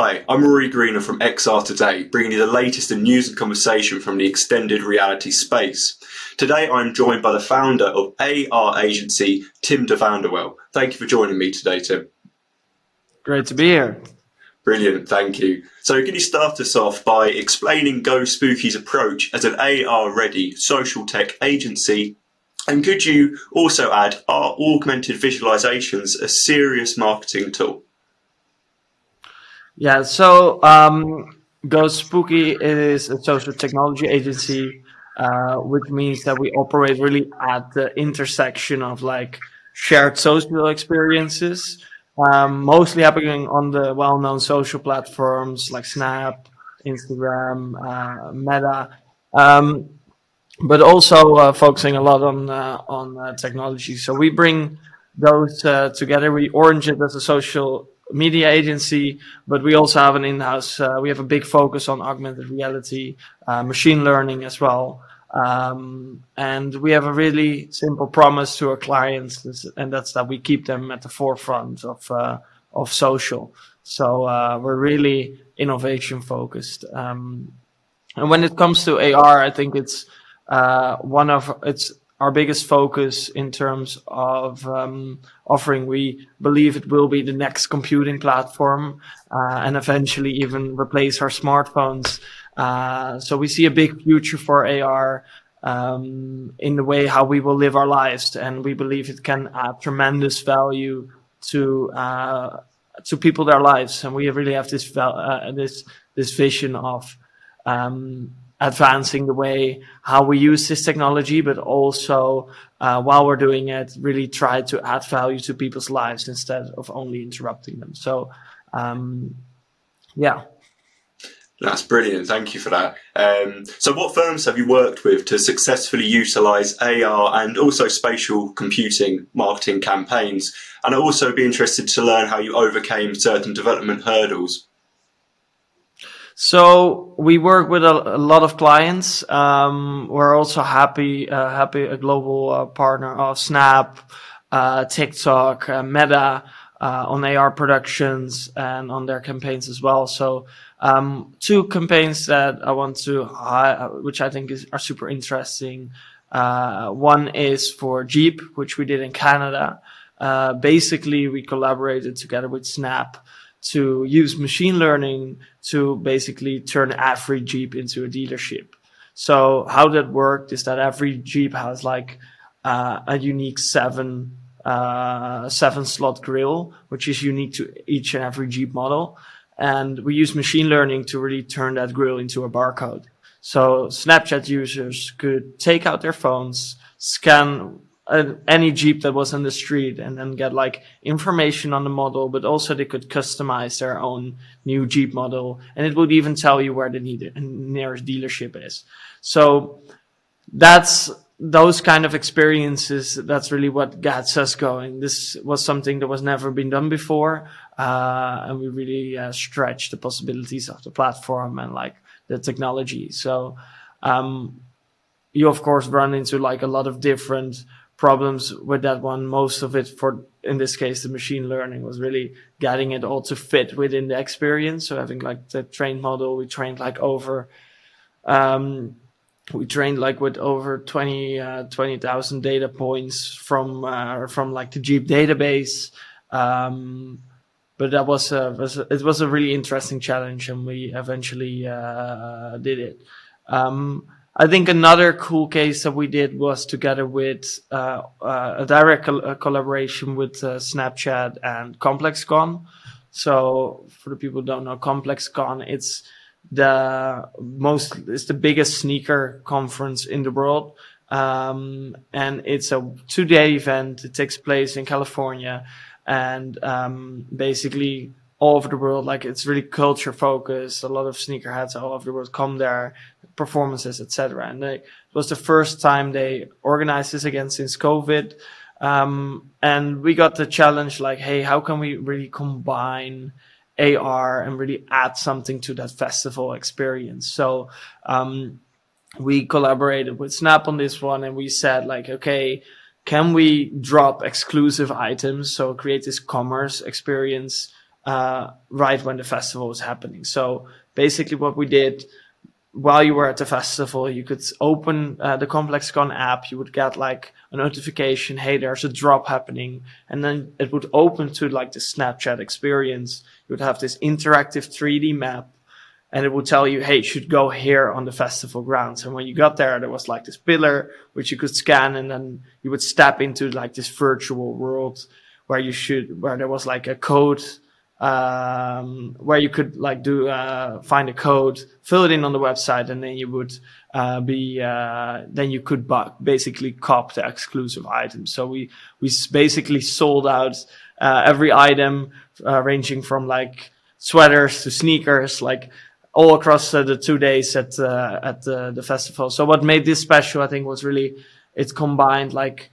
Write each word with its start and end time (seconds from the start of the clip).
Hi, 0.00 0.24
I'm 0.28 0.44
Rory 0.44 0.68
Greener 0.68 1.00
from 1.00 1.18
XR 1.18 1.64
Today, 1.64 2.04
bringing 2.04 2.30
you 2.30 2.38
the 2.38 2.46
latest 2.46 2.92
in 2.92 3.02
news 3.02 3.26
and 3.26 3.36
conversation 3.36 3.98
from 3.98 4.16
the 4.16 4.28
extended 4.28 4.84
reality 4.84 5.32
space. 5.32 5.98
Today 6.36 6.70
I'm 6.70 6.94
joined 6.94 7.20
by 7.20 7.32
the 7.32 7.40
founder 7.40 7.86
of 7.86 8.14
AR 8.20 8.78
agency, 8.78 9.42
Tim 9.60 9.86
de 9.86 9.96
Vanderwel. 9.96 10.54
Thank 10.72 10.92
you 10.92 10.98
for 10.98 11.06
joining 11.06 11.36
me 11.36 11.50
today, 11.50 11.80
Tim. 11.80 12.06
Great 13.24 13.46
to 13.46 13.54
be 13.54 13.70
here. 13.70 14.00
Brilliant, 14.62 15.08
thank 15.08 15.40
you. 15.40 15.64
So, 15.82 16.00
can 16.04 16.14
you 16.14 16.20
start 16.20 16.60
us 16.60 16.76
off 16.76 17.04
by 17.04 17.30
explaining 17.30 18.04
Go 18.04 18.22
Spooky's 18.22 18.76
approach 18.76 19.34
as 19.34 19.44
an 19.44 19.56
AR 19.56 20.16
ready 20.16 20.54
social 20.54 21.06
tech 21.06 21.32
agency? 21.42 22.14
And 22.68 22.84
could 22.84 23.04
you 23.04 23.36
also 23.50 23.92
add, 23.92 24.22
are 24.28 24.54
augmented 24.60 25.20
visualizations 25.20 26.10
a 26.22 26.28
serious 26.28 26.96
marketing 26.96 27.50
tool? 27.50 27.82
Yeah, 29.80 30.02
so 30.02 30.60
um, 30.62 31.30
Go 31.68 31.86
Spooky 31.88 32.52
is 32.60 33.10
a 33.10 33.22
social 33.22 33.52
technology 33.52 34.08
agency, 34.08 34.82
uh, 35.16 35.56
which 35.56 35.88
means 35.90 36.24
that 36.24 36.38
we 36.38 36.50
operate 36.52 36.98
really 36.98 37.30
at 37.40 37.72
the 37.72 37.94
intersection 37.96 38.82
of 38.82 39.02
like 39.02 39.38
shared 39.74 40.18
social 40.18 40.66
experiences 40.66 41.84
um, 42.32 42.62
mostly 42.64 43.02
happening 43.04 43.46
on 43.46 43.70
the 43.70 43.94
well-known 43.94 44.40
social 44.40 44.80
platforms 44.80 45.70
like 45.70 45.84
Snap, 45.84 46.48
Instagram, 46.84 47.74
uh, 47.80 48.32
Meta, 48.32 48.98
um, 49.32 49.88
but 50.66 50.82
also 50.82 51.34
uh, 51.36 51.52
focusing 51.52 51.96
a 51.96 52.00
lot 52.02 52.22
on 52.22 52.50
uh, 52.50 52.78
on 52.88 53.16
uh, 53.18 53.34
technology. 53.36 53.96
So 53.96 54.14
we 54.14 54.30
bring 54.30 54.78
those 55.16 55.64
uh, 55.64 55.90
together. 55.90 56.32
We 56.32 56.48
orange 56.48 56.88
it 56.88 56.98
as 57.00 57.14
a 57.14 57.20
social 57.20 57.88
media 58.10 58.50
agency, 58.50 59.20
but 59.46 59.62
we 59.62 59.74
also 59.74 60.00
have 60.00 60.16
an 60.16 60.24
in-house. 60.24 60.80
Uh, 60.80 60.98
we 61.00 61.08
have 61.08 61.18
a 61.18 61.24
big 61.24 61.44
focus 61.44 61.88
on 61.88 62.00
augmented 62.00 62.48
reality, 62.48 63.16
machine 63.46 64.04
learning 64.04 64.44
as 64.44 64.60
well. 64.60 65.02
Um, 65.30 66.24
and 66.36 66.74
we 66.74 66.92
have 66.92 67.04
a 67.04 67.12
really 67.12 67.70
simple 67.70 68.06
promise 68.06 68.56
to 68.58 68.70
our 68.70 68.76
clients, 68.76 69.66
and 69.76 69.92
that's 69.92 70.12
that 70.12 70.28
we 70.28 70.38
keep 70.38 70.66
them 70.66 70.90
at 70.90 71.02
the 71.02 71.08
forefront 71.08 71.84
of 71.84 72.10
uh, 72.10 72.38
of 72.72 72.92
social. 72.92 73.54
So 73.82 74.24
uh, 74.24 74.58
we're 74.60 74.76
really 74.76 75.40
innovation 75.56 76.22
focused. 76.22 76.84
Um, 76.92 77.52
and 78.16 78.30
when 78.30 78.42
it 78.42 78.56
comes 78.56 78.84
to 78.84 78.98
AR, 78.98 79.42
I 79.42 79.50
think 79.50 79.74
it's 79.76 80.06
uh, 80.48 80.96
one 80.96 81.30
of 81.30 81.58
it's 81.62 81.92
our 82.20 82.32
biggest 82.32 82.66
focus 82.66 83.28
in 83.28 83.52
terms 83.52 83.98
of 84.08 84.66
um, 84.66 85.20
offering. 85.46 85.86
We 85.86 86.28
believe 86.40 86.76
it 86.76 86.88
will 86.88 87.08
be 87.08 87.22
the 87.22 87.32
next 87.32 87.68
computing 87.68 88.18
platform, 88.18 89.00
uh, 89.30 89.62
and 89.64 89.76
eventually 89.76 90.32
even 90.32 90.76
replace 90.76 91.22
our 91.22 91.28
smartphones. 91.28 92.20
Uh, 92.56 93.20
so 93.20 93.36
we 93.36 93.46
see 93.46 93.66
a 93.66 93.70
big 93.70 94.02
future 94.02 94.38
for 94.38 94.66
AR 94.66 95.24
um, 95.62 96.54
in 96.58 96.76
the 96.76 96.84
way 96.84 97.06
how 97.06 97.24
we 97.24 97.40
will 97.40 97.56
live 97.56 97.76
our 97.76 97.86
lives, 97.86 98.34
and 98.36 98.64
we 98.64 98.74
believe 98.74 99.08
it 99.08 99.22
can 99.22 99.50
add 99.54 99.80
tremendous 99.80 100.40
value 100.40 101.08
to 101.40 101.92
uh, 101.92 102.60
to 103.04 103.16
people 103.16 103.44
their 103.44 103.60
lives. 103.60 104.04
And 104.04 104.14
we 104.14 104.28
really 104.30 104.54
have 104.54 104.68
this 104.68 104.96
uh, 104.96 105.52
this 105.54 105.84
this 106.16 106.34
vision 106.34 106.74
of 106.74 107.16
um, 107.64 108.34
advancing 108.60 109.26
the 109.26 109.34
way 109.34 109.82
how 110.02 110.24
we 110.24 110.38
use 110.38 110.68
this 110.68 110.84
technology, 110.84 111.40
but 111.40 111.58
also 111.58 112.50
uh, 112.80 113.00
while 113.02 113.26
we're 113.26 113.36
doing 113.36 113.68
it, 113.68 113.92
really 114.00 114.28
try 114.28 114.62
to 114.62 114.80
add 114.86 115.04
value 115.06 115.38
to 115.38 115.54
people's 115.54 115.90
lives 115.90 116.28
instead 116.28 116.66
of 116.76 116.90
only 116.92 117.22
interrupting 117.22 117.78
them. 117.78 117.94
So, 117.94 118.30
um, 118.72 119.36
yeah. 120.16 120.42
That's 121.60 121.82
brilliant. 121.82 122.28
Thank 122.28 122.54
you 122.54 122.60
for 122.60 122.70
that. 122.70 122.96
Um, 123.16 123.64
so, 123.80 123.92
what 123.92 124.14
firms 124.14 124.44
have 124.44 124.56
you 124.56 124.68
worked 124.68 125.02
with 125.02 125.24
to 125.26 125.40
successfully 125.40 126.06
utilize 126.06 126.78
AR 126.78 127.42
and 127.42 127.58
also 127.58 127.88
spatial 127.88 128.52
computing 128.52 129.26
marketing 129.34 129.80
campaigns? 129.80 130.54
And 130.84 130.94
I'd 130.94 131.00
also 131.00 131.34
be 131.34 131.44
interested 131.44 131.88
to 131.88 132.02
learn 132.02 132.28
how 132.28 132.38
you 132.38 132.56
overcame 132.56 133.16
certain 133.16 133.54
development 133.54 134.04
hurdles. 134.04 134.67
So 136.40 137.16
we 137.18 137.36
work 137.36 137.68
with 137.68 137.82
a, 137.82 138.14
a 138.14 138.16
lot 138.16 138.44
of 138.44 138.56
clients. 138.56 139.28
Um, 139.28 140.06
we're 140.08 140.36
also 140.36 140.62
happy, 140.62 141.28
uh, 141.28 141.50
happy 141.50 141.82
a 141.82 141.96
global 141.96 142.50
uh, 142.50 142.66
partner 142.66 143.12
of 143.12 143.40
Snap, 143.40 143.98
uh, 144.52 144.84
TikTok, 144.84 145.68
uh, 145.68 145.82
Meta 145.82 146.44
uh, 146.80 147.04
on 147.08 147.24
AR 147.24 147.50
productions 147.50 148.52
and 148.54 148.92
on 148.92 149.06
their 149.06 149.18
campaigns 149.18 149.68
as 149.68 149.82
well. 149.82 150.06
So 150.06 150.46
um, 150.78 151.34
two 151.40 151.64
campaigns 151.64 152.26
that 152.26 152.64
I 152.64 152.70
want 152.70 152.98
to, 152.98 153.24
which 154.02 154.20
I 154.20 154.30
think 154.30 154.52
is, 154.52 154.64
are 154.72 154.78
super 154.78 155.08
interesting. 155.08 155.90
Uh, 156.30 156.90
one 156.90 157.34
is 157.34 157.68
for 157.68 158.04
Jeep, 158.04 158.40
which 158.54 158.78
we 158.78 158.84
did 158.84 159.00
in 159.00 159.10
Canada. 159.10 159.80
Uh, 160.18 160.52
basically, 160.52 161.26
we 161.26 161.42
collaborated 161.42 162.14
together 162.14 162.48
with 162.48 162.64
Snap 162.64 163.26
to 163.60 164.04
use 164.04 164.38
machine 164.38 164.78
learning 164.78 165.38
to 165.62 165.96
basically 165.96 166.60
turn 166.60 166.92
every 166.92 167.40
Jeep 167.40 167.74
into 167.74 168.04
a 168.04 168.08
dealership. 168.08 168.68
So 169.14 169.66
how 169.68 169.88
that 169.88 170.12
worked 170.12 170.52
is 170.52 170.64
that 170.64 170.78
every 170.78 171.18
Jeep 171.18 171.54
has 171.54 171.82
like 171.82 172.18
uh, 172.64 173.00
a 173.06 173.18
unique 173.18 173.58
seven 173.58 174.36
uh, 174.64 175.48
seven 175.48 175.84
slot 175.84 176.20
grill, 176.22 176.74
which 176.88 177.08
is 177.08 177.22
unique 177.22 177.54
to 177.54 177.72
each 177.86 178.14
and 178.14 178.22
every 178.22 178.48
Jeep 178.48 178.74
model. 178.74 179.18
And 179.56 179.98
we 180.00 180.14
use 180.14 180.34
machine 180.34 180.68
learning 180.68 181.04
to 181.06 181.18
really 181.18 181.42
turn 181.42 181.74
that 181.74 181.92
grill 181.92 182.18
into 182.18 182.44
a 182.44 182.50
barcode. 182.50 183.06
So 183.40 183.86
Snapchat 183.86 184.48
users 184.48 185.12
could 185.12 185.58
take 185.58 185.86
out 185.86 186.00
their 186.00 186.12
phones, 186.12 186.76
scan 186.98 187.80
any 188.10 188.72
Jeep 188.72 189.02
that 189.02 189.12
was 189.12 189.34
on 189.34 189.42
the 189.42 189.50
street 189.50 189.98
and 189.98 190.16
then 190.16 190.32
get 190.32 190.54
like 190.54 190.82
information 191.02 191.72
on 191.72 191.84
the 191.84 191.90
model, 191.90 192.28
but 192.28 192.44
also 192.44 192.74
they 192.74 192.86
could 192.86 193.08
customize 193.10 193.78
their 193.78 194.00
own 194.00 194.38
new 194.64 194.86
Jeep 194.86 195.12
model. 195.12 195.60
And 195.76 195.86
it 195.86 195.94
would 195.94 196.12
even 196.12 196.34
tell 196.34 196.60
you 196.60 196.72
where 196.72 196.88
the 196.88 197.00
nearest 197.00 198.06
dealership 198.06 198.64
is. 198.64 198.84
So 199.20 199.82
that's 200.52 201.10
those 201.38 201.80
kind 201.80 202.04
of 202.04 202.14
experiences, 202.14 203.14
that's 203.14 203.52
really 203.52 203.68
what 203.68 204.00
gets 204.00 204.36
us 204.36 204.56
going. 204.56 205.00
This 205.00 205.36
was 205.44 205.64
something 205.64 206.00
that 206.00 206.08
was 206.08 206.22
never 206.22 206.50
been 206.50 206.70
done 206.70 206.88
before. 206.88 207.48
Uh, 207.78 208.46
and 208.46 208.58
we 208.58 208.68
really 208.68 209.16
uh, 209.16 209.30
stretched 209.32 209.92
the 209.92 209.96
possibilities 209.98 210.68
of 210.68 210.82
the 210.82 210.90
platform 210.90 211.58
and 211.58 211.74
like 211.74 211.94
the 212.26 212.38
technology. 212.38 213.12
So, 213.12 213.56
um, 214.02 214.62
you 215.32 215.48
of 215.48 215.62
course 215.62 215.86
run 215.86 216.14
into 216.14 216.38
like 216.38 216.62
a 216.62 216.66
lot 216.66 216.86
of 216.86 217.00
different 217.00 217.64
problems 217.98 218.54
with 218.54 218.82
that 218.82 219.02
one. 219.02 219.26
Most 219.26 219.60
of 219.60 219.76
it 219.76 219.88
for, 219.88 220.24
in 220.42 220.56
this 220.56 220.76
case, 220.76 221.02
the 221.02 221.10
machine 221.10 221.48
learning 221.48 221.82
was 221.82 222.00
really 222.00 222.32
getting 222.60 222.92
it 222.92 223.04
all 223.04 223.20
to 223.22 223.36
fit 223.36 223.76
within 223.76 224.08
the 224.08 224.18
experience. 224.18 224.88
So 224.88 224.96
having 224.96 225.18
like 225.18 225.50
the 225.50 225.64
trained 225.64 226.00
model, 226.00 226.36
we 226.36 226.46
trained 226.46 226.78
like 226.78 227.00
over, 227.00 227.48
um, 228.24 228.96
we 229.52 229.66
trained 229.66 229.98
like 229.98 230.20
with 230.20 230.36
over 230.38 230.78
20 230.78 231.40
uh, 231.40 231.62
20,000 231.64 232.42
data 232.42 232.68
points 232.68 233.34
from 233.34 233.84
uh, 233.84 234.26
from 234.26 234.52
like 234.52 234.70
the 234.72 234.80
Jeep 234.80 235.08
database 235.08 235.90
um, 236.30 237.22
but 237.78 237.92
that 237.92 238.06
was 238.06 238.32
a, 238.32 238.50
was 238.50 238.76
a, 238.76 238.82
it 238.92 239.02
was 239.02 239.22
a 239.22 239.28
really 239.28 239.54
interesting 239.54 240.00
challenge 240.00 240.50
and 240.50 240.66
we 240.66 240.92
eventually 240.94 241.66
uh, 241.66 242.58
did 242.58 242.78
it 242.78 243.02
um, 243.46 244.06
I 244.40 244.46
think 244.46 244.68
another 244.68 245.12
cool 245.14 245.48
case 245.48 245.82
that 245.82 245.90
we 245.92 246.06
did 246.06 246.38
was 246.38 246.64
together 246.64 247.04
with 247.04 247.58
uh, 247.72 248.02
uh, 248.22 248.54
a 248.58 248.66
direct 248.66 249.04
co- 249.04 249.34
collaboration 249.34 250.14
with 250.14 250.44
uh, 250.44 250.58
Snapchat 250.58 251.38
and 251.42 251.76
ComplexCon. 251.80 252.64
So 253.10 253.86
for 253.90 254.10
the 254.10 254.16
people 254.16 254.40
who 254.40 254.46
don't 254.46 254.62
know 254.62 254.76
ComplexCon 254.76 255.64
it's 255.66 256.04
the 256.52 257.28
most 257.40 257.98
it's 258.06 258.26
the 258.26 258.34
biggest 258.34 258.78
sneaker 258.78 259.42
conference 259.44 260.06
in 260.06 260.22
the 260.22 260.30
world. 260.30 260.74
Um, 261.08 261.96
and 262.12 262.42
it's 262.44 262.70
a 262.70 262.94
two 263.08 263.24
day 263.24 263.54
event. 263.54 264.04
It 264.04 264.14
takes 264.14 264.36
place 264.36 264.76
in 264.76 264.84
california 264.84 265.66
and 266.06 266.62
um, 266.62 267.26
basically 267.34 268.12
all 268.38 268.56
over 268.56 268.68
the 268.68 268.76
world. 268.76 269.04
Like 269.04 269.24
it's 269.24 269.46
really 269.46 269.62
culture 269.62 270.12
focused 270.12 270.84
a 270.84 270.88
lot 270.88 271.06
of 271.06 271.16
sneakerheads 271.16 271.74
all 271.80 271.92
over 271.92 272.04
the 272.04 272.12
world 272.12 272.32
come 272.32 272.58
there 272.58 272.94
performances 273.38 274.00
etc 274.00 274.46
and 274.48 274.62
they, 274.62 274.74
it 274.74 275.14
was 275.14 275.30
the 275.30 275.36
first 275.36 275.80
time 275.80 276.12
they 276.12 276.48
organized 276.62 277.12
this 277.12 277.24
again 277.24 277.48
since 277.48 277.76
covid 277.78 278.34
um, 278.80 279.50
and 279.62 280.02
we 280.02 280.14
got 280.14 280.36
the 280.36 280.46
challenge 280.46 281.00
like 281.00 281.18
hey 281.18 281.40
how 281.40 281.60
can 281.60 281.78
we 281.78 281.96
really 281.96 282.28
combine 282.28 283.32
AR 283.78 284.42
and 284.42 284.58
really 284.58 284.84
add 284.90 285.16
something 285.16 285.60
to 285.60 285.74
that 285.74 285.92
festival 285.92 286.52
experience. 286.52 287.30
So 287.30 287.70
um, 288.04 288.60
we 289.18 289.46
collaborated 289.46 290.18
with 290.18 290.34
Snap 290.34 290.68
on 290.68 290.76
this 290.76 291.00
one, 291.00 291.24
and 291.24 291.36
we 291.36 291.48
said 291.48 291.86
like, 291.86 292.08
okay, 292.08 292.62
can 293.04 293.32
we 293.32 293.70
drop 293.70 294.22
exclusive 294.22 294.90
items? 294.90 295.54
So 295.54 295.74
create 295.74 296.04
this 296.04 296.18
commerce 296.18 296.80
experience 296.80 297.72
uh, 298.04 298.50
right 298.68 299.02
when 299.02 299.16
the 299.16 299.24
festival 299.24 299.70
is 299.70 299.80
happening. 299.80 300.24
So 300.24 300.68
basically, 300.94 301.36
what 301.36 301.56
we 301.56 301.66
did 301.66 302.04
while 302.78 303.02
you 303.02 303.12
were 303.12 303.28
at 303.28 303.38
the 303.38 303.46
festival, 303.46 304.08
you 304.08 304.22
could 304.22 304.40
open 304.60 305.16
uh, 305.20 305.36
the 305.36 305.48
ComplexCon 305.48 306.14
app. 306.14 306.50
You 306.50 306.58
would 306.58 306.72
get 306.72 306.96
like 306.96 307.32
a 307.50 307.56
notification, 307.56 308.36
hey, 308.36 308.56
there's 308.56 308.84
a 308.84 308.88
drop 308.88 309.26
happening, 309.26 309.82
and 310.08 310.22
then 310.22 310.52
it 310.60 310.72
would 310.72 310.88
open 310.92 311.32
to 311.34 311.48
like 311.48 311.72
the 311.72 311.80
Snapchat 311.80 312.38
experience. 312.38 313.24
You 313.48 313.54
would 313.54 313.60
have 313.60 313.80
this 313.80 313.98
interactive 313.98 314.68
3D 314.68 315.12
map, 315.16 315.48
and 316.12 316.24
it 316.24 316.32
would 316.32 316.46
tell 316.46 316.68
you, 316.68 316.80
hey, 316.80 316.98
you 316.98 317.02
should 317.02 317.28
go 317.28 317.50
here 317.50 317.90
on 317.90 318.04
the 318.04 318.12
festival 318.12 318.62
grounds. 318.62 319.04
And 319.04 319.12
when 319.12 319.26
you 319.26 319.34
got 319.34 319.56
there, 319.56 319.80
there 319.80 319.90
was 319.90 320.06
like 320.06 320.24
this 320.24 320.36
pillar 320.36 320.92
which 321.14 321.32
you 321.32 321.36
could 321.36 321.56
scan, 321.56 321.96
and 321.96 322.08
then 322.08 322.44
you 322.62 322.70
would 322.70 322.82
step 322.82 323.20
into 323.20 323.50
like 323.50 323.74
this 323.74 323.88
virtual 323.88 324.54
world 324.54 325.04
where 325.48 325.58
you 325.58 325.72
should, 325.72 326.22
where 326.22 326.36
there 326.36 326.46
was 326.46 326.64
like 326.64 326.86
a 326.86 326.94
code 326.94 327.42
um, 328.00 329.16
where 329.18 329.38
you 329.38 329.48
could 329.48 329.76
like 329.76 330.02
do 330.02 330.28
uh, 330.28 330.82
find 330.82 331.08
a 331.08 331.12
code, 331.12 331.60
fill 331.82 332.04
it 332.04 332.12
in 332.12 332.24
on 332.24 332.32
the 332.32 332.38
website, 332.38 332.90
and 332.90 333.02
then 333.02 333.16
you 333.16 333.28
would 333.30 333.52
uh, 333.92 334.20
be 334.20 334.60
uh, 334.60 335.22
then 335.28 335.50
you 335.50 335.60
could 335.60 335.88
bu- 335.88 336.10
basically 336.22 336.72
cop 336.72 337.14
the 337.14 337.26
exclusive 337.26 337.86
items. 337.86 338.32
So 338.32 338.46
we 338.46 338.70
we 339.00 339.10
basically 339.32 339.80
sold 339.80 340.26
out 340.26 340.56
uh, 341.00 341.22
every 341.26 341.52
item, 341.52 342.10
uh, 342.46 342.62
ranging 342.62 343.02
from 343.02 343.26
like 343.26 343.72
sweaters 343.98 344.62
to 344.62 344.70
sneakers, 344.70 345.42
like 345.42 345.70
all 346.12 346.34
across 346.34 346.70
the 346.70 346.96
two 346.96 347.18
days 347.18 347.56
at 347.56 347.78
uh, 347.78 348.20
at 348.22 348.42
the, 348.42 348.70
the 348.70 348.82
festival. 348.82 349.30
So 349.30 349.44
what 349.44 349.64
made 349.64 349.84
this 349.84 350.00
special, 350.00 350.42
I 350.42 350.46
think, 350.46 350.66
was 350.66 350.84
really 350.84 351.16
it 351.54 351.74
combined 351.74 352.32
like 352.32 352.70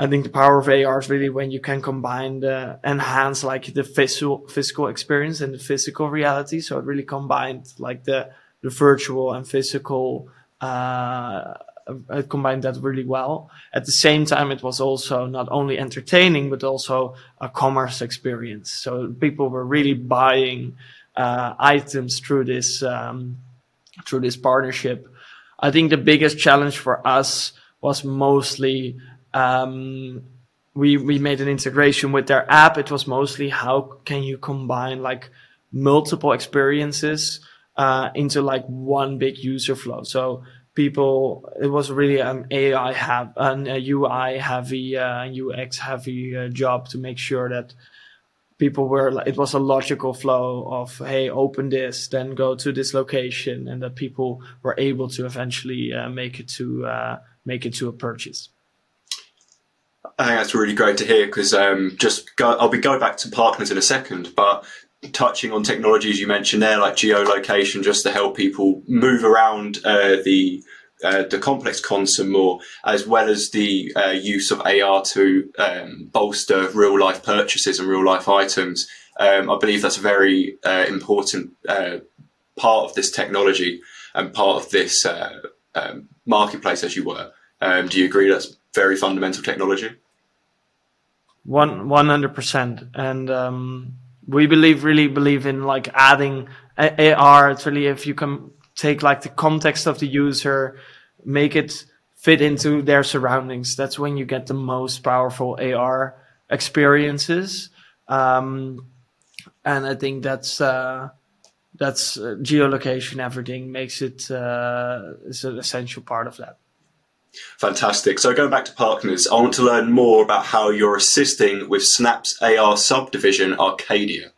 I 0.00 0.06
think 0.06 0.24
the 0.24 0.30
power 0.30 0.58
of 0.58 0.66
AR 0.66 0.98
is 0.98 1.10
really 1.10 1.28
when 1.28 1.50
you 1.50 1.60
can 1.60 1.82
combine 1.82 2.40
the 2.40 2.80
enhance 2.82 3.44
like 3.44 3.74
the 3.74 3.84
physical 3.84 4.48
physical 4.48 4.86
experience 4.88 5.42
and 5.42 5.52
the 5.52 5.58
physical 5.58 6.08
reality. 6.08 6.60
So 6.60 6.78
it 6.78 6.86
really 6.86 7.02
combined 7.02 7.70
like 7.78 8.04
the 8.04 8.30
the 8.62 8.70
virtual 8.70 9.34
and 9.34 9.46
physical. 9.46 10.28
Uh, 10.58 11.52
it 12.08 12.30
combined 12.30 12.62
that 12.62 12.78
really 12.80 13.04
well. 13.04 13.50
At 13.74 13.84
the 13.84 13.92
same 13.92 14.24
time, 14.24 14.50
it 14.50 14.62
was 14.62 14.80
also 14.80 15.26
not 15.26 15.48
only 15.50 15.78
entertaining 15.78 16.48
but 16.48 16.64
also 16.64 17.14
a 17.38 17.50
commerce 17.50 18.00
experience. 18.00 18.70
So 18.70 19.14
people 19.20 19.50
were 19.50 19.66
really 19.66 19.92
buying 19.92 20.78
uh, 21.14 21.52
items 21.58 22.20
through 22.20 22.46
this 22.46 22.82
um, 22.82 23.36
through 24.06 24.20
this 24.20 24.38
partnership. 24.38 25.06
I 25.58 25.70
think 25.70 25.90
the 25.90 25.98
biggest 25.98 26.38
challenge 26.38 26.78
for 26.78 27.06
us 27.06 27.52
was 27.82 28.02
mostly 28.02 28.96
um, 29.34 30.22
we 30.74 30.96
we 30.96 31.18
made 31.18 31.40
an 31.40 31.48
integration 31.48 32.12
with 32.12 32.26
their 32.26 32.50
app. 32.50 32.78
It 32.78 32.90
was 32.90 33.06
mostly 33.06 33.48
how 33.48 34.00
can 34.04 34.22
you 34.22 34.38
combine 34.38 35.02
like 35.02 35.30
multiple 35.72 36.32
experiences 36.32 37.40
uh, 37.76 38.10
into 38.14 38.42
like 38.42 38.64
one 38.66 39.18
big 39.18 39.38
user 39.38 39.74
flow. 39.74 40.02
So 40.02 40.44
people, 40.74 41.48
it 41.60 41.68
was 41.68 41.90
really 41.90 42.18
an 42.18 42.46
AI 42.50 42.92
have 42.92 43.32
an 43.36 43.66
a 43.66 43.90
UI 43.90 44.38
heavy, 44.38 44.96
uh, 44.96 45.24
UX 45.24 45.78
heavy 45.78 46.36
uh, 46.36 46.48
job 46.48 46.88
to 46.88 46.98
make 46.98 47.18
sure 47.18 47.48
that 47.48 47.74
people 48.58 48.88
were. 48.88 49.22
It 49.26 49.36
was 49.36 49.54
a 49.54 49.58
logical 49.58 50.14
flow 50.14 50.68
of 50.70 50.98
hey, 50.98 51.30
open 51.30 51.70
this, 51.70 52.08
then 52.08 52.34
go 52.34 52.54
to 52.54 52.72
this 52.72 52.94
location, 52.94 53.68
and 53.68 53.82
that 53.82 53.96
people 53.96 54.42
were 54.62 54.74
able 54.78 55.08
to 55.10 55.26
eventually 55.26 55.92
uh, 55.92 56.08
make 56.08 56.40
it 56.40 56.48
to 56.50 56.86
uh, 56.86 57.18
make 57.44 57.66
it 57.66 57.74
to 57.74 57.88
a 57.88 57.92
purchase. 57.92 58.50
I 60.20 60.26
think 60.26 60.36
that's 60.36 60.54
really 60.54 60.74
great 60.74 60.98
to 60.98 61.06
hear 61.06 61.24
because 61.24 61.54
um, 61.54 61.94
just 61.96 62.36
go, 62.36 62.54
I'll 62.58 62.68
be 62.68 62.76
going 62.76 63.00
back 63.00 63.16
to 63.18 63.30
partners 63.30 63.70
in 63.70 63.78
a 63.78 63.82
second, 63.82 64.34
but 64.36 64.66
touching 65.12 65.50
on 65.50 65.62
technologies 65.62 66.20
you 66.20 66.26
mentioned 66.26 66.62
there, 66.62 66.78
like 66.78 66.94
geolocation, 66.94 67.82
just 67.82 68.02
to 68.02 68.12
help 68.12 68.36
people 68.36 68.82
move 68.86 69.24
around 69.24 69.78
uh, 69.82 70.16
the 70.22 70.62
uh, 71.02 71.22
the 71.22 71.38
ComplexCon 71.38 72.06
some 72.06 72.30
more, 72.30 72.60
as 72.84 73.06
well 73.06 73.30
as 73.30 73.52
the 73.52 73.90
uh, 73.96 74.10
use 74.10 74.50
of 74.50 74.60
AR 74.60 75.02
to 75.04 75.50
um, 75.58 76.10
bolster 76.12 76.68
real 76.74 77.00
life 77.00 77.22
purchases 77.22 77.80
and 77.80 77.88
real 77.88 78.04
life 78.04 78.28
items. 78.28 78.86
Um, 79.18 79.48
I 79.48 79.56
believe 79.58 79.80
that's 79.80 79.96
a 79.96 80.02
very 80.02 80.58
uh, 80.66 80.84
important 80.86 81.52
uh, 81.66 82.00
part 82.58 82.84
of 82.84 82.94
this 82.94 83.10
technology 83.10 83.80
and 84.14 84.34
part 84.34 84.62
of 84.62 84.70
this 84.70 85.06
uh, 85.06 85.40
um, 85.74 86.10
marketplace, 86.26 86.84
as 86.84 86.94
you 86.94 87.04
were. 87.04 87.32
Um, 87.62 87.88
do 87.88 87.98
you 87.98 88.04
agree 88.04 88.28
that's 88.28 88.58
very 88.74 88.96
fundamental 88.96 89.42
technology? 89.42 89.96
One 91.44 91.88
one 91.88 92.06
hundred 92.06 92.34
percent, 92.34 92.82
and 92.94 93.30
um, 93.30 93.94
we 94.26 94.46
believe 94.46 94.84
really 94.84 95.08
believe 95.08 95.46
in 95.46 95.64
like 95.64 95.88
adding 95.94 96.48
AR. 96.76 97.50
It's 97.50 97.66
really 97.66 97.86
if 97.86 98.06
you 98.06 98.14
can 98.14 98.50
take 98.76 99.02
like 99.02 99.22
the 99.22 99.30
context 99.30 99.86
of 99.86 99.98
the 99.98 100.06
user, 100.06 100.78
make 101.24 101.56
it 101.56 101.84
fit 102.14 102.42
into 102.42 102.82
their 102.82 103.02
surroundings. 103.02 103.76
That's 103.76 103.98
when 103.98 104.16
you 104.16 104.26
get 104.26 104.46
the 104.46 104.54
most 104.54 105.02
powerful 105.02 105.58
AR 105.60 106.16
experiences. 106.50 107.70
Um, 108.08 108.86
and 109.64 109.86
I 109.86 109.94
think 109.94 110.22
that's 110.22 110.60
uh, 110.60 111.08
that's 111.74 112.18
uh, 112.18 112.36
geolocation. 112.42 113.18
Everything 113.18 113.72
makes 113.72 114.02
it 114.02 114.30
uh, 114.30 115.14
is 115.24 115.44
an 115.44 115.58
essential 115.58 116.02
part 116.02 116.26
of 116.26 116.36
that. 116.38 116.58
Fantastic. 117.58 118.18
So 118.18 118.34
going 118.34 118.50
back 118.50 118.64
to 118.66 118.72
partners, 118.72 119.28
I 119.28 119.34
want 119.34 119.54
to 119.54 119.62
learn 119.62 119.92
more 119.92 120.22
about 120.24 120.46
how 120.46 120.70
you're 120.70 120.96
assisting 120.96 121.68
with 121.68 121.84
Snap's 121.84 122.40
AR 122.42 122.76
subdivision 122.76 123.54
Arcadia. 123.54 124.32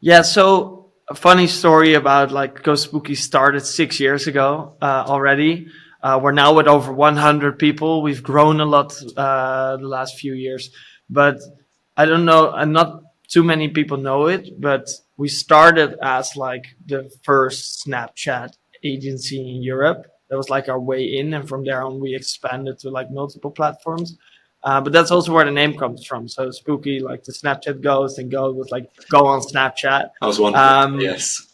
Yeah, 0.00 0.22
so 0.22 0.92
a 1.08 1.14
funny 1.14 1.46
story 1.46 1.94
about 1.94 2.32
like 2.32 2.62
Go 2.62 2.74
Spooky 2.74 3.14
started 3.14 3.60
six 3.60 4.00
years 4.00 4.26
ago 4.26 4.76
uh, 4.82 5.04
already. 5.06 5.68
Uh, 6.02 6.20
we're 6.22 6.32
now 6.32 6.52
with 6.52 6.66
over 6.66 6.92
100 6.92 7.58
people. 7.58 8.02
We've 8.02 8.22
grown 8.22 8.60
a 8.60 8.66
lot 8.66 8.94
uh, 9.16 9.76
the 9.78 9.88
last 9.88 10.18
few 10.18 10.34
years, 10.34 10.70
but 11.08 11.38
I 11.96 12.04
don't 12.04 12.26
know, 12.26 12.50
and 12.50 12.72
not 12.72 13.02
too 13.28 13.42
many 13.42 13.68
people 13.68 13.96
know 13.96 14.26
it, 14.26 14.60
but 14.60 14.90
we 15.16 15.28
started 15.28 15.96
as 16.02 16.36
like 16.36 16.76
the 16.84 17.10
first 17.22 17.86
Snapchat 17.86 18.50
agency 18.82 19.40
in 19.40 19.62
Europe 19.62 20.06
that 20.28 20.36
was 20.36 20.50
like 20.50 20.68
our 20.68 20.80
way 20.80 21.18
in, 21.18 21.34
and 21.34 21.48
from 21.48 21.64
there 21.64 21.82
on 21.82 22.00
we 22.00 22.14
expanded 22.14 22.78
to 22.80 22.90
like 22.90 23.10
multiple 23.10 23.50
platforms. 23.50 24.16
Uh, 24.62 24.80
but 24.80 24.92
that's 24.94 25.10
also 25.10 25.32
where 25.32 25.44
the 25.44 25.50
name 25.50 25.76
comes 25.76 26.06
from. 26.06 26.26
So 26.26 26.50
spooky, 26.50 26.98
like 26.98 27.22
the 27.24 27.32
Snapchat 27.32 27.82
ghost, 27.82 28.18
and 28.18 28.30
go 28.30 28.50
was 28.50 28.70
like 28.70 28.90
go 29.10 29.26
on 29.26 29.40
Snapchat. 29.40 30.10
I 30.22 30.26
was 30.26 30.40
wondering. 30.40 30.64
Um, 30.64 31.00
yes, 31.00 31.46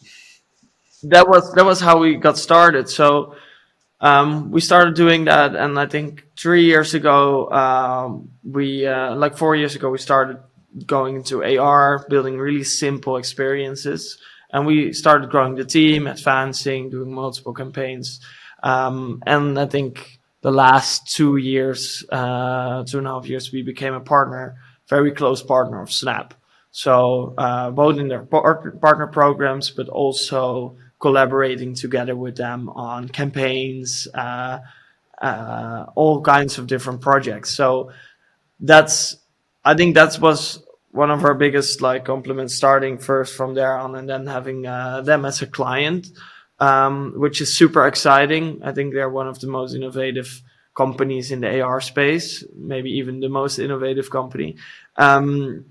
that 1.03 1.29
was 1.29 1.53
that 1.55 1.65
was 1.65 1.81
how 1.81 1.99
we 1.99 2.15
got 2.15 2.39
started. 2.39 2.89
So 2.89 3.35
um, 4.01 4.53
we 4.53 4.61
started 4.61 4.95
doing 4.95 5.25
that, 5.25 5.57
and 5.57 5.79
I 5.79 5.87
think 5.87 6.25
three 6.39 6.65
years 6.65 6.95
ago, 6.95 7.51
um, 7.51 8.31
we 8.45 8.87
uh, 8.87 9.17
like 9.17 9.37
four 9.37 9.57
years 9.57 9.75
ago, 9.75 9.91
we 9.91 9.99
started 9.99 10.39
going 10.87 11.17
into 11.17 11.43
AR, 11.45 12.07
building 12.09 12.39
really 12.39 12.63
simple 12.63 13.17
experiences, 13.17 14.19
and 14.53 14.67
we 14.67 14.93
started 14.93 15.31
growing 15.31 15.57
the 15.57 15.65
team, 15.65 16.07
advancing, 16.07 16.91
doing 16.91 17.13
multiple 17.13 17.53
campaigns. 17.53 18.21
Um, 18.63 19.23
and 19.27 19.59
I 19.59 19.67
think 19.67 20.21
the 20.43 20.51
last 20.51 21.15
two 21.15 21.37
years, 21.37 22.05
uh, 22.11 22.85
two 22.85 22.99
and 22.99 23.07
a 23.07 23.11
half 23.11 23.27
years, 23.27 23.53
we 23.53 23.63
became 23.63 23.95
a 23.95 24.01
partner, 24.01 24.57
very 24.89 25.13
close 25.13 25.43
partner 25.43 25.83
of 25.83 25.93
Snap. 25.93 26.35
So 26.71 27.35
uh, 27.37 27.71
both 27.71 27.99
in 27.99 28.09
their 28.09 28.23
par- 28.23 28.73
partner 28.81 29.07
programs, 29.07 29.71
but 29.71 29.89
also 29.89 30.77
collaborating 31.01 31.75
together 31.75 32.15
with 32.15 32.37
them 32.37 32.69
on 32.69 33.09
campaigns, 33.09 34.07
uh, 34.15 34.61
uh, 35.21 35.87
all 35.95 36.23
kinds 36.23 36.59
of 36.59 36.67
different 36.67 37.01
projects. 37.01 37.51
So 37.51 37.91
that's, 38.61 39.17
I 39.65 39.75
think 39.75 39.95
that 39.95 40.19
was 40.21 40.63
one 40.93 41.11
of 41.11 41.25
our 41.25 41.35
biggest 41.35 41.81
like 41.81 42.05
compliments 42.05 42.55
starting 42.55 42.99
first 42.99 43.35
from 43.37 43.55
there 43.55 43.77
on 43.77 43.95
and 43.95 44.09
then 44.09 44.27
having 44.27 44.67
uh, 44.67 45.03
them 45.03 45.25
as 45.25 45.43
a 45.43 45.47
client 45.47 46.09
um, 46.61 47.15
which 47.17 47.41
is 47.41 47.57
super 47.57 47.87
exciting. 47.87 48.61
I 48.63 48.73
think 48.73 48.95
they're 48.95 49.11
one 49.11 49.29
of 49.29 49.41
the 49.41 49.49
most 49.49 49.75
innovative 49.75 50.43
companies 50.75 51.33
in 51.33 51.41
the 51.41 51.61
AR 51.61 51.81
space, 51.81 52.45
maybe 52.55 52.91
even 52.93 53.21
the 53.21 53.29
most 53.29 53.59
innovative 53.59 54.11
company. 54.11 54.57
Um, 54.97 55.67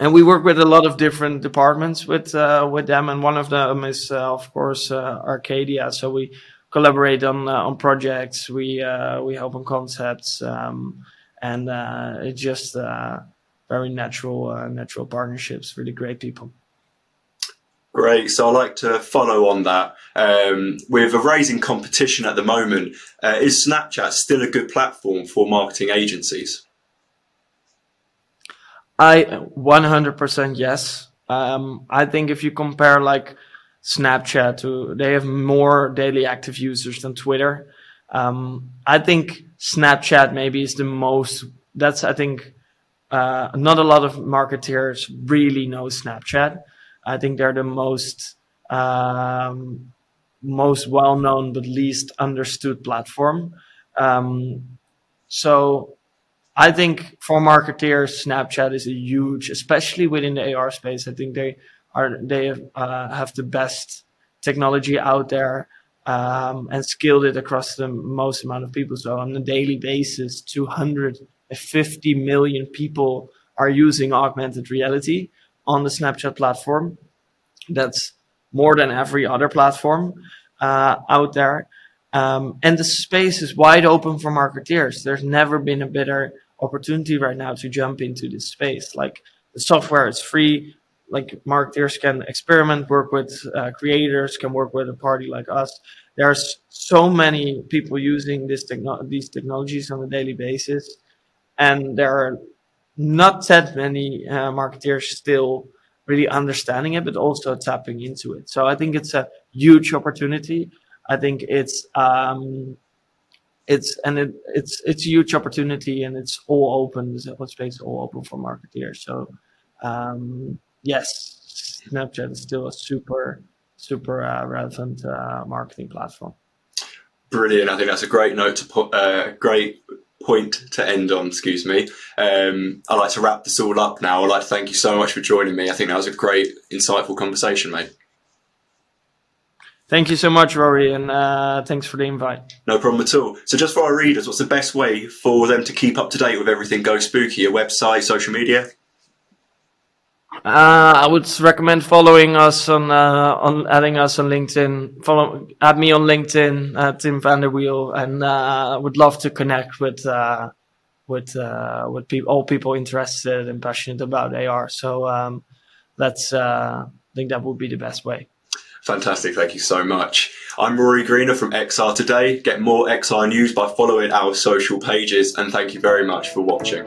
and 0.00 0.12
we 0.12 0.22
work 0.22 0.44
with 0.44 0.58
a 0.58 0.64
lot 0.64 0.86
of 0.86 0.96
different 0.96 1.42
departments 1.42 2.06
with 2.06 2.34
uh, 2.34 2.68
with 2.70 2.86
them, 2.86 3.08
and 3.08 3.22
one 3.22 3.36
of 3.36 3.48
them 3.50 3.84
is, 3.84 4.10
uh, 4.10 4.32
of 4.32 4.52
course, 4.52 4.90
uh, 4.90 5.20
Arcadia. 5.24 5.92
So 5.92 6.10
we 6.10 6.32
collaborate 6.70 7.22
on 7.22 7.48
uh, 7.48 7.52
on 7.52 7.76
projects. 7.76 8.50
We 8.50 8.82
uh, 8.82 9.22
we 9.22 9.34
help 9.34 9.54
on 9.54 9.64
concepts, 9.64 10.42
um, 10.42 11.04
and 11.40 11.68
uh, 11.68 12.16
it's 12.22 12.40
just 12.40 12.74
very 13.68 13.88
natural 13.90 14.68
natural 14.68 15.06
partnerships. 15.06 15.76
Really 15.76 15.92
great 15.92 16.18
people. 16.18 16.52
Great. 17.94 18.28
So 18.28 18.48
I 18.48 18.52
like 18.52 18.76
to 18.76 18.98
follow 18.98 19.48
on 19.48 19.62
that. 19.62 19.94
Um, 20.16 20.78
with 20.90 21.14
a 21.14 21.18
rising 21.18 21.60
competition 21.60 22.26
at 22.26 22.34
the 22.34 22.42
moment, 22.42 22.96
uh, 23.22 23.38
is 23.40 23.66
Snapchat 23.66 24.10
still 24.10 24.42
a 24.42 24.50
good 24.50 24.68
platform 24.68 25.26
for 25.26 25.48
marketing 25.48 25.90
agencies? 25.90 26.66
I 28.98 29.24
100% 29.24 30.58
yes. 30.58 31.08
Um, 31.28 31.86
I 31.88 32.06
think 32.06 32.30
if 32.30 32.42
you 32.42 32.50
compare 32.50 33.00
like 33.00 33.36
Snapchat 33.84 34.58
to, 34.58 34.94
they 34.96 35.12
have 35.12 35.24
more 35.24 35.90
daily 35.90 36.26
active 36.26 36.58
users 36.58 37.00
than 37.00 37.14
Twitter. 37.14 37.72
Um, 38.08 38.70
I 38.84 38.98
think 38.98 39.44
Snapchat 39.58 40.32
maybe 40.32 40.62
is 40.62 40.74
the 40.74 40.84
most, 40.84 41.44
that's, 41.76 42.02
I 42.02 42.12
think, 42.12 42.54
uh, 43.10 43.50
not 43.54 43.78
a 43.78 43.84
lot 43.84 44.04
of 44.04 44.16
marketeers 44.16 45.08
really 45.26 45.66
know 45.66 45.84
Snapchat. 45.84 46.62
I 47.06 47.18
think 47.18 47.38
they're 47.38 47.52
the 47.52 47.64
most, 47.64 48.36
um, 48.70 49.92
most 50.42 50.88
well 50.88 51.16
known 51.16 51.52
but 51.52 51.66
least 51.66 52.12
understood 52.18 52.84
platform. 52.84 53.54
Um, 53.96 54.78
so 55.28 55.96
I 56.56 56.70
think 56.72 57.16
for 57.20 57.40
marketeers, 57.40 58.24
Snapchat 58.24 58.74
is 58.74 58.86
a 58.86 58.92
huge, 58.92 59.50
especially 59.50 60.06
within 60.06 60.34
the 60.34 60.54
AR 60.54 60.70
space. 60.70 61.08
I 61.08 61.12
think 61.12 61.34
they 61.34 61.56
are 61.94 62.18
they 62.22 62.52
uh, 62.74 63.14
have 63.14 63.34
the 63.34 63.42
best 63.42 64.04
technology 64.42 64.98
out 64.98 65.28
there 65.28 65.68
um, 66.06 66.68
and 66.70 66.84
scaled 66.84 67.24
it 67.24 67.36
across 67.36 67.76
the 67.76 67.88
most 67.88 68.44
amount 68.44 68.64
of 68.64 68.72
people. 68.72 68.96
So 68.96 69.18
on 69.18 69.34
a 69.34 69.40
daily 69.40 69.76
basis, 69.76 70.40
250 70.42 72.14
million 72.14 72.66
people 72.66 73.30
are 73.56 73.68
using 73.68 74.12
augmented 74.12 74.70
reality 74.70 75.30
on 75.66 75.84
the 75.84 75.90
Snapchat 75.90 76.36
platform. 76.36 76.98
That's 77.68 78.12
more 78.52 78.76
than 78.76 78.90
every 78.90 79.26
other 79.26 79.48
platform 79.48 80.14
uh, 80.60 80.96
out 81.08 81.32
there. 81.34 81.68
Um, 82.12 82.58
and 82.62 82.78
the 82.78 82.84
space 82.84 83.42
is 83.42 83.56
wide 83.56 83.84
open 83.84 84.18
for 84.18 84.30
marketeers. 84.30 85.02
There's 85.02 85.24
never 85.24 85.58
been 85.58 85.82
a 85.82 85.86
better 85.86 86.32
opportunity 86.60 87.18
right 87.18 87.36
now 87.36 87.54
to 87.54 87.68
jump 87.68 88.00
into 88.00 88.28
this 88.28 88.46
space. 88.46 88.94
Like 88.94 89.22
the 89.52 89.60
software 89.60 90.06
is 90.06 90.20
free. 90.20 90.74
Like 91.10 91.40
marketers 91.44 91.98
can 91.98 92.22
experiment, 92.22 92.88
work 92.88 93.12
with 93.12 93.32
uh, 93.54 93.72
creators, 93.72 94.36
can 94.36 94.52
work 94.52 94.72
with 94.72 94.88
a 94.88 94.94
party 94.94 95.26
like 95.26 95.46
us. 95.50 95.78
There's 96.16 96.58
so 96.68 97.10
many 97.10 97.62
people 97.68 97.98
using 97.98 98.46
this 98.46 98.64
techno- 98.64 99.02
these 99.02 99.28
technologies 99.28 99.90
on 99.90 100.02
a 100.02 100.06
daily 100.06 100.32
basis, 100.32 100.96
and 101.58 101.96
there 101.96 102.16
are 102.16 102.38
not 102.96 103.46
that 103.48 103.76
many 103.76 104.26
uh, 104.28 104.52
marketers 104.52 105.16
still 105.16 105.68
really 106.06 106.28
understanding 106.28 106.94
it, 106.94 107.04
but 107.04 107.16
also 107.16 107.56
tapping 107.56 108.00
into 108.00 108.34
it. 108.34 108.48
So 108.48 108.66
I 108.66 108.74
think 108.74 108.94
it's 108.94 109.14
a 109.14 109.28
huge 109.52 109.94
opportunity. 109.94 110.70
I 111.08 111.16
think 111.16 111.44
it's 111.48 111.86
um, 111.94 112.76
it's 113.66 113.98
and 114.04 114.18
it, 114.18 114.34
it's 114.54 114.82
it's 114.84 115.06
a 115.06 115.08
huge 115.08 115.34
opportunity 115.34 116.02
and 116.02 116.16
it's 116.16 116.40
all 116.46 116.82
open. 116.82 117.14
The 117.14 117.46
space 117.46 117.80
all 117.80 118.02
open 118.02 118.22
for 118.24 118.38
marketeers. 118.38 118.96
So 118.96 119.28
um, 119.82 120.58
yes, 120.82 121.82
Snapchat 121.90 122.32
is 122.32 122.42
still 122.42 122.68
a 122.68 122.72
super 122.72 123.42
super 123.76 124.22
uh, 124.22 124.46
relevant 124.46 125.04
uh, 125.04 125.44
marketing 125.46 125.88
platform. 125.88 126.34
Brilliant. 127.30 127.68
I 127.68 127.76
think 127.76 127.88
that's 127.88 128.02
a 128.02 128.06
great 128.06 128.36
note 128.36 128.56
to 128.56 128.64
put. 128.66 128.94
Uh, 128.94 129.32
great 129.32 129.82
point 130.24 130.54
to 130.72 130.86
end 130.86 131.12
on. 131.12 131.28
Excuse 131.28 131.66
me. 131.66 131.88
Um, 132.18 132.82
I'd 132.88 132.96
like 132.96 133.10
to 133.12 133.20
wrap 133.20 133.44
this 133.44 133.60
all 133.60 133.78
up 133.78 134.02
now. 134.02 134.24
I'd 134.24 134.30
like 134.30 134.42
to 134.42 134.48
thank 134.48 134.68
you 134.68 134.74
so 134.74 134.96
much 134.96 135.12
for 135.12 135.20
joining 135.20 135.56
me. 135.56 135.70
I 135.70 135.72
think 135.72 135.88
that 135.88 135.96
was 135.96 136.06
a 136.06 136.12
great, 136.12 136.48
insightful 136.72 137.16
conversation, 137.16 137.70
mate. 137.70 137.92
Thank 139.86 140.08
you 140.08 140.16
so 140.16 140.30
much, 140.30 140.56
Rory, 140.56 140.94
and 140.94 141.10
uh, 141.10 141.62
thanks 141.62 141.86
for 141.86 141.98
the 141.98 142.04
invite. 142.04 142.54
No 142.66 142.78
problem 142.78 143.02
at 143.02 143.14
all. 143.14 143.36
So, 143.44 143.58
just 143.58 143.74
for 143.74 143.82
our 143.82 143.96
readers, 143.96 144.26
what's 144.26 144.38
the 144.38 144.46
best 144.46 144.74
way 144.74 145.06
for 145.06 145.46
them 145.46 145.62
to 145.64 145.72
keep 145.74 145.98
up 145.98 146.10
to 146.10 146.18
date 146.18 146.38
with 146.38 146.48
everything 146.48 146.82
Go 146.82 146.98
Spooky? 146.98 147.42
Your 147.42 147.52
website, 147.52 148.02
social 148.02 148.32
media? 148.32 148.68
Uh, 150.44 150.92
I 150.96 151.06
would 151.06 151.40
recommend 151.40 151.84
following 151.84 152.36
us 152.36 152.68
on 152.68 152.90
uh, 152.90 153.34
on 153.40 153.66
adding 153.66 153.96
us 153.96 154.18
on 154.18 154.28
LinkedIn. 154.28 155.02
Follow 155.02 155.48
add 155.62 155.78
me 155.78 155.90
on 155.90 156.02
LinkedIn, 156.02 156.76
uh, 156.76 156.92
Tim 156.92 157.22
Vanderweel, 157.22 157.96
and 157.96 158.22
I 158.22 158.74
uh, 158.74 158.80
would 158.80 158.98
love 158.98 159.16
to 159.20 159.30
connect 159.30 159.80
with 159.80 160.04
uh, 160.04 160.50
with 161.06 161.34
uh, 161.34 161.86
with 161.88 162.08
people, 162.08 162.30
all 162.30 162.44
people 162.44 162.74
interested 162.74 163.48
and 163.48 163.62
passionate 163.62 164.02
about 164.02 164.34
AR. 164.34 164.68
So 164.68 165.08
um, 165.08 165.44
that's 165.96 166.34
I 166.34 166.84
think 167.14 167.30
that 167.30 167.42
would 167.42 167.56
be 167.56 167.68
the 167.68 167.76
best 167.76 168.04
way. 168.04 168.28
Fantastic. 168.82 169.34
Thank 169.34 169.54
you 169.54 169.60
so 169.60 169.82
much. 169.82 170.30
I'm 170.58 170.78
Rory 170.78 171.04
Greener 171.04 171.34
from 171.34 171.52
XR 171.52 171.94
Today. 171.94 172.40
Get 172.40 172.60
more 172.60 172.86
XR 172.86 173.30
news 173.30 173.54
by 173.54 173.72
following 173.74 174.12
our 174.12 174.34
social 174.34 174.78
pages 174.78 175.34
and 175.36 175.50
thank 175.50 175.72
you 175.72 175.80
very 175.80 176.06
much 176.06 176.28
for 176.28 176.42
watching. 176.42 176.86